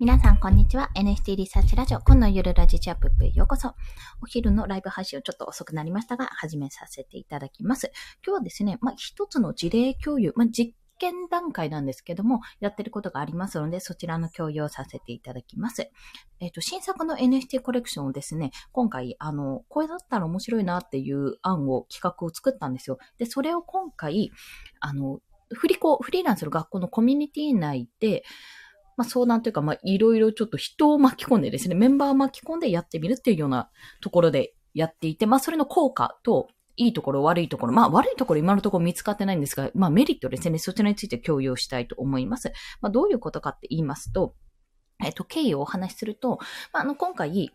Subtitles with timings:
[0.00, 0.88] 皆さん、こんにちは。
[0.96, 3.74] NFT リサーチラジオ、今のゆるラジチャップへようこそ。
[4.22, 7.92] お昼のライブ配信をちょっと遅くなりましたが、始めさせていただきます。
[8.24, 15.90] 今日はですね、まあ、一つの事例共有、まあ、実験段階なんですけども、やってることがありますので、そちらの共有をさせていただきます。
[16.40, 22.96] えっ、と、新作の NFT コレクションをですね、今回、あの、これだったら面白いなっていう案を、企画を作ったんですよ。
[23.18, 24.32] で、それを今回、
[24.80, 25.20] あの、
[25.52, 28.22] フリコ、フリーランスの学校のコミュニティ内で、
[29.00, 33.70] まあ、相談というか、まあ、いろいろちょっと人を巻き込んでですね、メンバーを巻き込んでやってみるっていうような
[34.02, 37.72] ところでやっていて、まあ、それの効果と、いいところ、悪いところ。
[37.72, 40.58] まあ、悪いところ今のところ見つかってないんですが、まあ、メリットですね。
[40.58, 42.52] そちらについて共有したいと思います。
[42.80, 44.34] まあ、どういうことかって言いますと、
[45.04, 46.38] えっと、経緯をお話しすると、
[46.72, 47.50] まあ、あの、今回、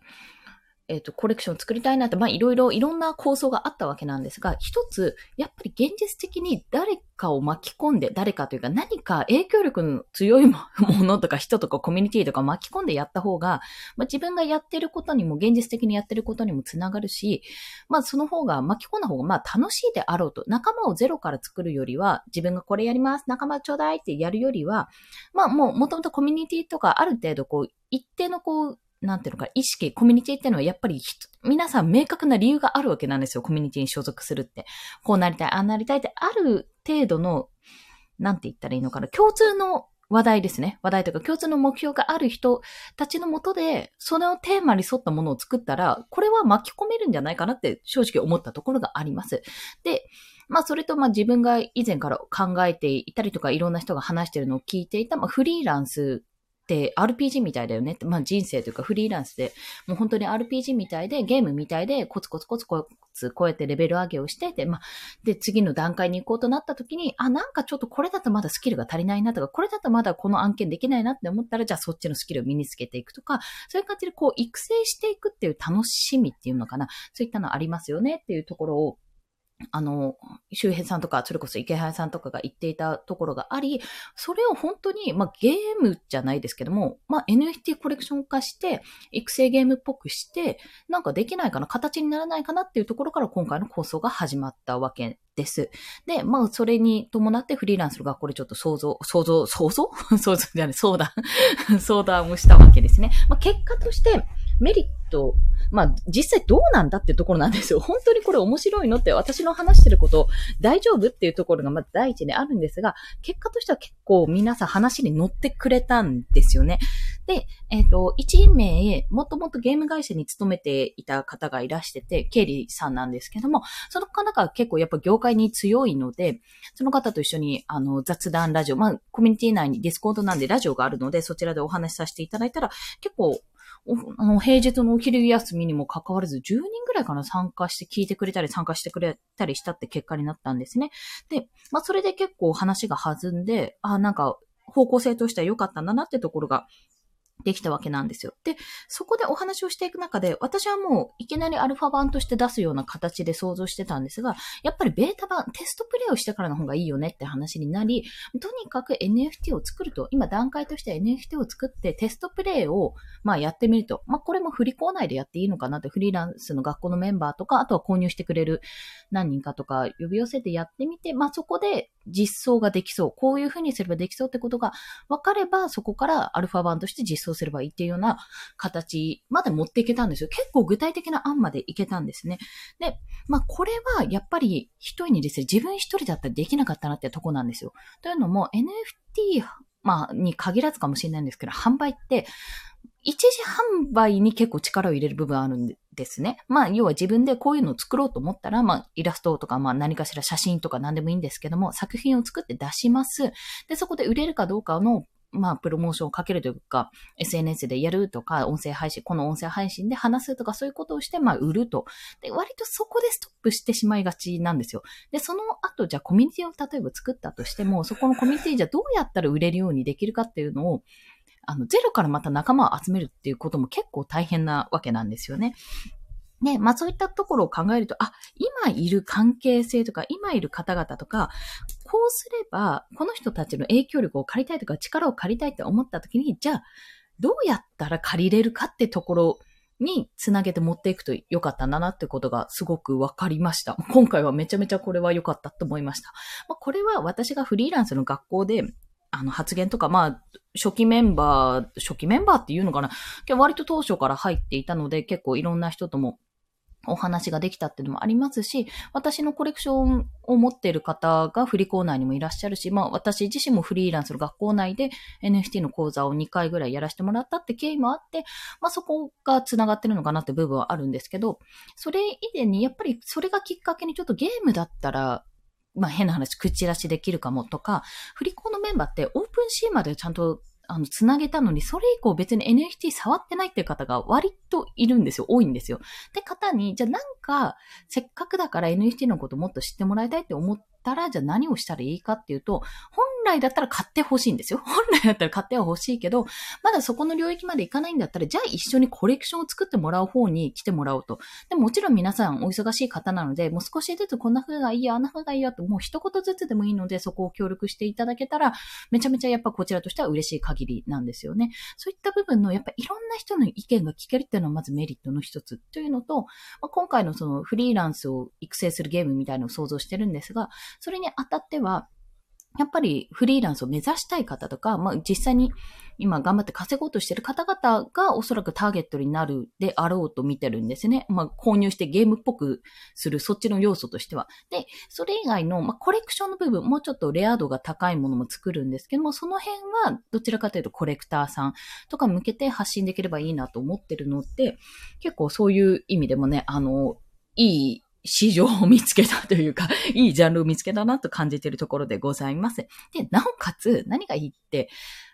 [0.88, 13.60] えっ、ー、と、コレクション作りたいなって、まあ、いろいろ、いろんな構想があったわけなんですが、一つ、やっぱり現実的に誰かを巻き込んで、誰かというか何か影響力の強いものとか人とかコミュニティとか巻き込んでやった方が、
[13.96, 17.42] まあ、自分がやってることにも、現実的にやってることにもつながるし、
[17.88, 20.44] まあ、その方が、巻き込んだ方が、まあ、楽しいであろうと。
[20.46, 24.88] 仲間をゼロから作るよりは、自分がこれやります、仲間ちょうだいってやるよりは、
[25.34, 31.00] まあ、もう、もともとコミュニティとかある程度、こう、一定のこう、なんていうのか、意識、コミュニティっていうのはやっぱり
[31.44, 33.42] 皆さん明確な理由があるわけなんですよ。
[33.42, 34.66] コミュニティに所属するって。
[35.02, 37.48] こうなりたい、ああなりたいってある程度の、
[38.18, 40.78] なんて言ったらいいのかな、共通の話題ですね。
[40.82, 42.60] 話題とか共通の目標がある人
[42.96, 49.42] たちのもとで、そのテーマに沿ったものを作ったら、これは巻き込めるんじゃないかなって正直思ったところがあります。
[49.82, 50.04] で、
[50.48, 56.22] まあそれとまあ自分が以前から考えていたりとかいろんな人が話してるのを聞いていた、まあフリーランス
[56.68, 59.52] RPG みたいだよねって、まあ人生というかフリーランスで、
[59.86, 64.80] もう本当に RPG みたいで、ゲームみたいで、コツコツコツコツこうやってレベル上げをして、で、まあ、
[65.24, 78.98] で、次の段階に行こうとなった時に、あ、なんかちょっとこれだとまだスキルが足りないなとか、これだとまだこの案件できないなって思ったら、じゃあそっちのスキルを身につけていくとか、そういう感じでこう育成していくっていう楽しみっていうのかな、そういったのありますよねっていうところを、
[79.70, 80.16] あの、
[80.52, 83.80] 周平さんとか、それこそ池原さんとかが言っていたところがあり、
[84.14, 88.82] それを本当に、まあ、ゲームじゃないですけども、まあ、NFT コレクション化して、
[89.12, 90.58] 育成ゲームっぽくして、
[90.88, 95.70] なんかできないかな、形にならないかなっていうところから今回の構想が始まったわけです。
[96.06, 99.90] で、まあ、それに伴ってフリーランスの学校でちょっと想像、想像、想像？
[100.18, 101.08] 想像じゃない、相談
[101.80, 103.10] 相談をしたわけですね。
[103.28, 104.22] まあ、結果として、
[104.60, 105.34] メリット、
[105.70, 107.80] まあ、実際どうなんだっていうところなんですよ。
[107.80, 110.28] 本当にこれ面白いのって私の話してること
[110.60, 116.78] 大丈夫っていうところがまず第一にあるんですが、結果としては結構皆さん話に乗ってくれたんですよね。
[117.26, 126.40] で、えっ、ー、と、一名、もともとゲーム会社に勤めていた方がいらしてて、ケイリーさんなんですけども、その方が結構やっぱ業界に強いので、
[126.74, 133.40] その方と一緒にあの雑談ラジオ、まあ、コミュニティ内にディスコードなんでラジオがあるので、そちらでお話しさせていただいたら、結構
[134.18, 140.90] あの、平日のお昼休みにも関わらず10人ぐらいかな参加して聞いてくれたり参加してくれたりしたって結果になったんですね。
[141.28, 146.66] で、まあそれで結構話が弾んで、あ、なんか方向性としては良かったんだなってところが
[147.46, 148.34] できたわけなんですよ。
[148.42, 148.56] で、
[148.88, 154.34] そこでお話をしていく中で、私はもういきなりアルファ版として出すような形で想像してたんですが、
[154.64, 158.02] やっぱりベータ版、テストプレイをしてからの方がいいよねって話になり、
[158.40, 168.60] とにかく NFT を作ると、今段階として NFT を作ってテストプレイを、まあやってみると、まあこれも振り子内でやっていいのかなって、フリーランスの学校のメンバーとか、あとは購入してくれる
[169.12, 173.14] 何人かとか呼び寄せてやってみて、まあそこで実装ができそう。
[173.16, 174.72] こういうふうにすればできそうってことが
[175.08, 178.18] 分かれば、そこからアルファ版として実装すればいいっていうような
[178.56, 180.28] 形まで持っていけたんですよ。
[180.28, 182.38] 結構具体的な案までいけたんですね。
[182.80, 182.98] で、
[183.28, 187.72] まあこれはやっぱり一人にですね、自分一人だったらできなかったなってとこなんですよ。
[188.02, 189.44] というのも NFT
[189.86, 192.26] まあ、に限らずかもしれないんですけど、販売って、
[193.02, 193.28] 一時
[193.88, 196.38] 販売に結構力を入れる部分あるんですね。
[196.48, 203.32] まあ、要は自分でこういうのを作ろうと思ったら、まあ、イラストとか、まあ、何かしら写真とか何でもいいんですけども、作品を作って出します。
[203.68, 205.04] で、そこで売れるかどうかの
[205.36, 211.84] まあ、プロモーションをかけるというか、SNS でやるとか、音声配信、この音声配信で話すとか、そういうことをして、まあ、売ると。
[212.20, 214.82] で、割とそこでストップしてしまいがちなんですよ。
[215.12, 220.82] で、その後、じゃあコミュニティを例えば作ったとしても、そこのコミュニティじゃどうやったら売れるようにできるかっていうのを、
[221.46, 225.54] あの、ゼロからまた仲間を集めるっていうことも結構大変なわけなんですよね。
[226.42, 231.30] ね、まあそういったところを考えると、あ、今いる関係性とか、今いる方々とか、
[231.86, 236.62] こうすれば、この人たちの影響力を借りたいとか、力を借りたいって思った時に、じゃあ、
[237.20, 239.38] どうやったら借りれるかってところ
[239.80, 243.76] につなげて持っていくと良かったんだなってことがすごくわかりました。
[243.90, 246.12] 今回はめちゃめちゃこれは良かったと思いました。
[246.48, 248.64] まあ、これは私がフリーランスの学校で
[249.10, 250.22] あの発言とか、まあ、
[250.54, 252.90] 初期メンバー、初期メンバーっていうのかな
[253.36, 256.18] 割と当初から入っていたので、結構いろんな人とも
[256.88, 264.90] お話ができたっていうのもありますし、私のコレクションを持っている方がフリーコーナーにもいらっしゃるし、まあ私自身もフリーランスの学校内で
[265.22, 268.24] NFT の講座を2回ぐらいやらせてもらったって経緯もあって、
[268.60, 271.38] まあそこが繋がってるのかなって部分はあるんですけど、
[271.76, 275.24] それ以前にやっぱりそれがきっかけにちょっとゲームだったら、
[275.74, 277.82] まあ変な話、口出しできるかもとか、
[278.14, 285.26] フリコのメンバーってオープンシーンまでちゃんとあの、つなげたのに、それ以降別に NFT 触ってないっていう方が割といるんですよ。
[285.28, 285.80] 多いんですよ。
[286.14, 287.56] で、方に、じゃあなんか、
[287.88, 292.62] せっかくだから NFT のこともっと知ってもらいたいって思ったら、じゃあ何をしたらいいかっていうと、
[292.92, 294.62] 本来だったら買ってほしいんですよ。
[294.64, 296.26] 本来だったら買っては欲しいけど、
[296.62, 301.18] まだそこの領域までいかないんだったら、じゃあ一緒にコレクションを作ってもらう方に来てもらおうと。
[301.48, 308.52] でももちろん皆さんお忙しい方なので、もう少しずつこんな風がいいよ、あんな風がいいよと、もう一言ずつでもいいので、そこを協力していただけたら、
[308.90, 311.50] めちゃめちゃやっぱこちらとしては嬉しい限りなんですよね。
[311.76, 320.48] そういった部分の、やっぱいろんな人の意見が聞けるっていうのはまずメリットの一つというのと、まあ、今回のそのフリーランスを育成するゲームみたいなのを想像してるんですが、
[320.80, 321.88] それにあたっては、
[322.58, 325.52] やっぱりフリーランスを目指したい方とか、まあ実際に
[325.98, 331.06] 今頑張って稼ごうとしてる方々がおそらくターゲットになるであろうと見てるんですね。
[331.08, 332.62] まあ購入してゲームっぽく
[332.94, 334.26] するそっちの要素としては。
[334.50, 341.54] で、それ以外の、まあ、コレクションの部分、もうちょっとレア度が高いものも作るんですけども、その辺はどちらかというとコレクターさん
[341.88, 344.56] とか向けて発信できればいいなと思ってるので、
[345.00, 346.96] 結構そういう意味でもね、あの、
[347.36, 352.56] いい市場を見つけたというか、 いいジャンルを見つけたなと感じているところでございます。
[352.56, 352.68] で、
[353.10, 354.68] なおかつ、何がいいって、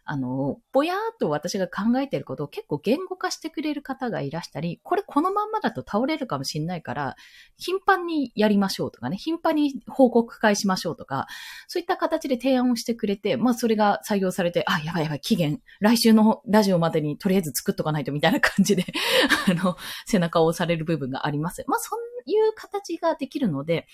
[0.04, 7.16] あの、ぼやーっと私が考えていることを結構言語化してくれる方がいらしたり、これこのまんまだと倒れるかもしれないから、
[7.56, 11.28] 頻繁にやりましょうとかね、頻繁に報告会しましょうとか、
[11.68, 18.84] そういった形で提案をしてくれて、まあそれが採用されて、あ、やばいやばい、期限、来週のラジオまでにとりあえず作っとかないとみたいな感じで
[19.48, 21.64] あの、背中を押される部分があります。
[21.68, 23.86] まあそんいう形ができるので、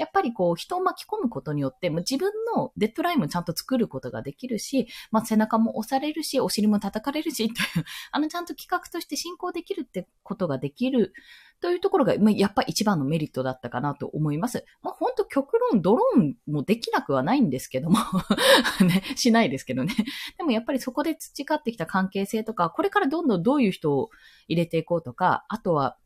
[0.00, 11.12] やっぱりこう人を巻き込むことによって、自分のデッドラインもちゃんと作ることができるし、まあ、背中も押されるし、お尻も叩かれるし、という、あのちゃんと企画として進行できるってことができる
[11.60, 14.64] というところが、まあ、やっぱ一番のメリットだったかなと思います。
[14.82, 17.98] まあ、本当極論ドローンもできなくはないんですけども
[18.80, 19.94] ね、しないですけどね。
[20.38, 24.08] でもやっぱりそこで培ってきた関係性とか、これからどんどんどういう人を
[24.48, 25.98] 入れていこうとか、あとは、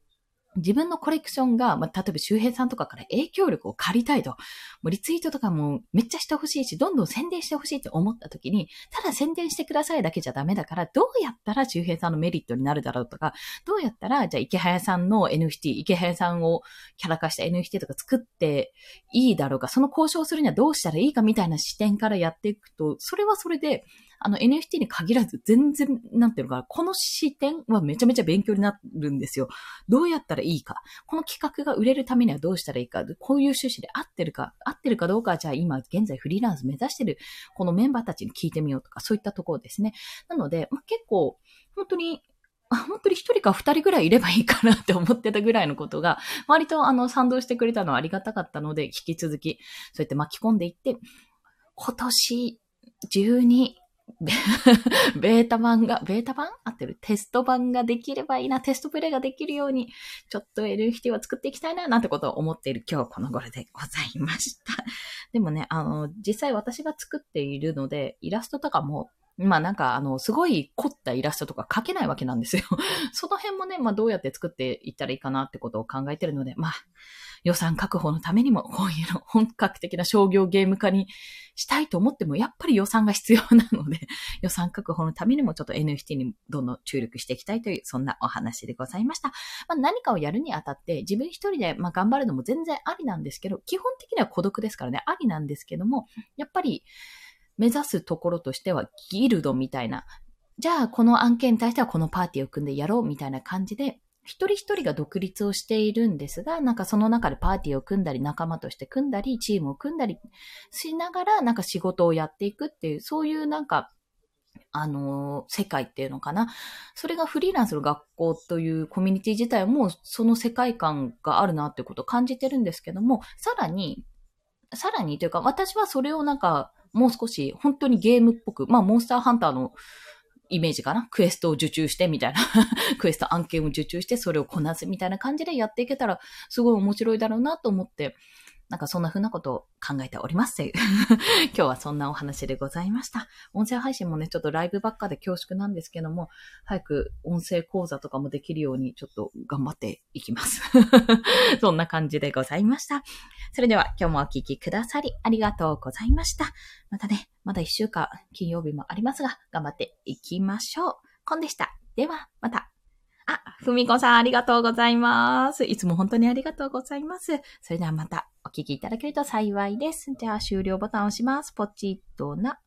[0.56, 4.36] 自分のコレクションが、まあ、例えば周平さんとかから影響力を借りたいと、も
[4.84, 13.34] うリツイートとかもめっちゃしてほしいし、どんどん宣伝してほしいって思った時に、ただ宣伝してくださいだけじゃダメだから、どうやったら周平さんのメリットになるだろうとか、
[13.64, 16.62] どうやったら、じゃあ池早さんの NFT、池早さんを
[16.96, 18.72] キャラ化した NFT とか作って
[19.12, 23.84] いいだろうか、その交渉するにはどうしたらいいかみたいな視点からやっていくと、それはそれで、
[24.18, 29.48] あの NFT に限らず全然、なんていうのかな、この視点はめちゃめちゃ勉強になるんですよ。
[29.88, 30.76] どうやったらいいか。
[31.06, 33.04] この企画が売れるためにはどうしたらいいか。
[33.18, 37.18] こういう趣旨で合ってるか、合ってるかどうかじゃあ今現在フリーランス目指してる
[37.54, 39.92] このメンバーたちに聞いてみようとか、そういったところですね。
[40.28, 41.38] なので、まあ、結構、
[41.76, 42.22] 本当に、
[42.70, 46.18] 本当に一人か二人ぐらいいればいいかなって思ってたぐらいのことが、
[46.48, 49.58] 割とあの賛同してくれたのはありがたかったので、引き続き、
[49.92, 50.96] そうやって巻き込んでいって、
[51.76, 52.60] 今年
[53.10, 53.76] 中に
[55.16, 56.98] ベータ版が、ベータ版合ってる？
[57.00, 59.92] テスト版ができればいいな、テストプレイができるように、
[60.28, 64.74] ちょっと NFT は作っていきたいな、なんてことを思っている今日この頃でございました。
[65.32, 72.62] でもね、あの、実際私が作っているので、イラストとかも、まあなんか、あの、すごい凝ったイラストとか描けないわけなんですよ。
[73.12, 76.72] その辺もね、まあどうやって作っていったらいいかなってことを考えてるので、まあ、
[77.42, 81.08] 予算確保のためにも、こういうの本格的な商業ゲーム化に
[81.56, 84.00] したいと思っても、やっぱり予算が必要なので、
[84.40, 89.28] 予算確保のためにもちょっと NFT にどんどん注力していきたいという、そんなお話でございました。
[89.68, 96.84] まあ、何かをやるにあたって、自分一人でまあ頑張るのも全然ありなんですけど、基本的には孤独ですからね、ありなんですけども、やっぱり、
[97.56, 100.04] 目指すところとしては、ギルドみたいな、
[100.58, 110.18] じゃあこの案件に対してはこのパーティーを組んでやろうみたいな感じで、一人一人が独立をしているんですが、なんかその中でパーティーを組んだり、仲間として組んだり、チームを組んだり
[110.70, 113.90] しながら、なんか仕事をやっていくっていう、そういうなんか、
[114.76, 116.48] あの世界っていうのかな。
[116.94, 124.04] それがフリーランスの学校というコミュニティ自体も、その世界観があるなっていうことを感じてるんですけども、さらに、
[124.72, 129.72] さらにというか、私はそれをなんか、もう少し本当にゲームっぽく、まあ、モンスターハンターの
[130.48, 131.08] イメージかな？
[131.10, 132.40] クエストを受注してみたいな。
[132.98, 138.14] クエスト案件を受注してそれをこなすみたいな感じでやっていけたらすごい面白いだろうなと思って。
[138.68, 140.72] なんかそんな風なことを考えておりますという
[141.48, 143.28] 今日はそんなお話でございました。
[143.52, 146.28] 音声配信もね、ちょっとライブばっかで恐縮なんですけども、
[146.64, 150.62] 早く音声講座とかもできるようにちょっと頑張っていきます。
[151.60, 153.02] そんな感じでございました。
[153.52, 156.46] それでは今日もお聴きくださりありがとうございました。
[156.90, 160.94] またね、まだ一週間金曜日もありますが、頑張っていきましょう。
[161.24, 161.76] コンでした。
[161.96, 162.73] では、また。
[163.26, 165.64] あ、ふみこさんありがとうございます。
[165.64, 167.40] いつも本当にありがとうございます。
[167.62, 170.12] それではまたお聞きいただけると幸いです。
[170.18, 171.52] じゃあ終了ボタンを押します。
[171.52, 172.58] ポチッとな。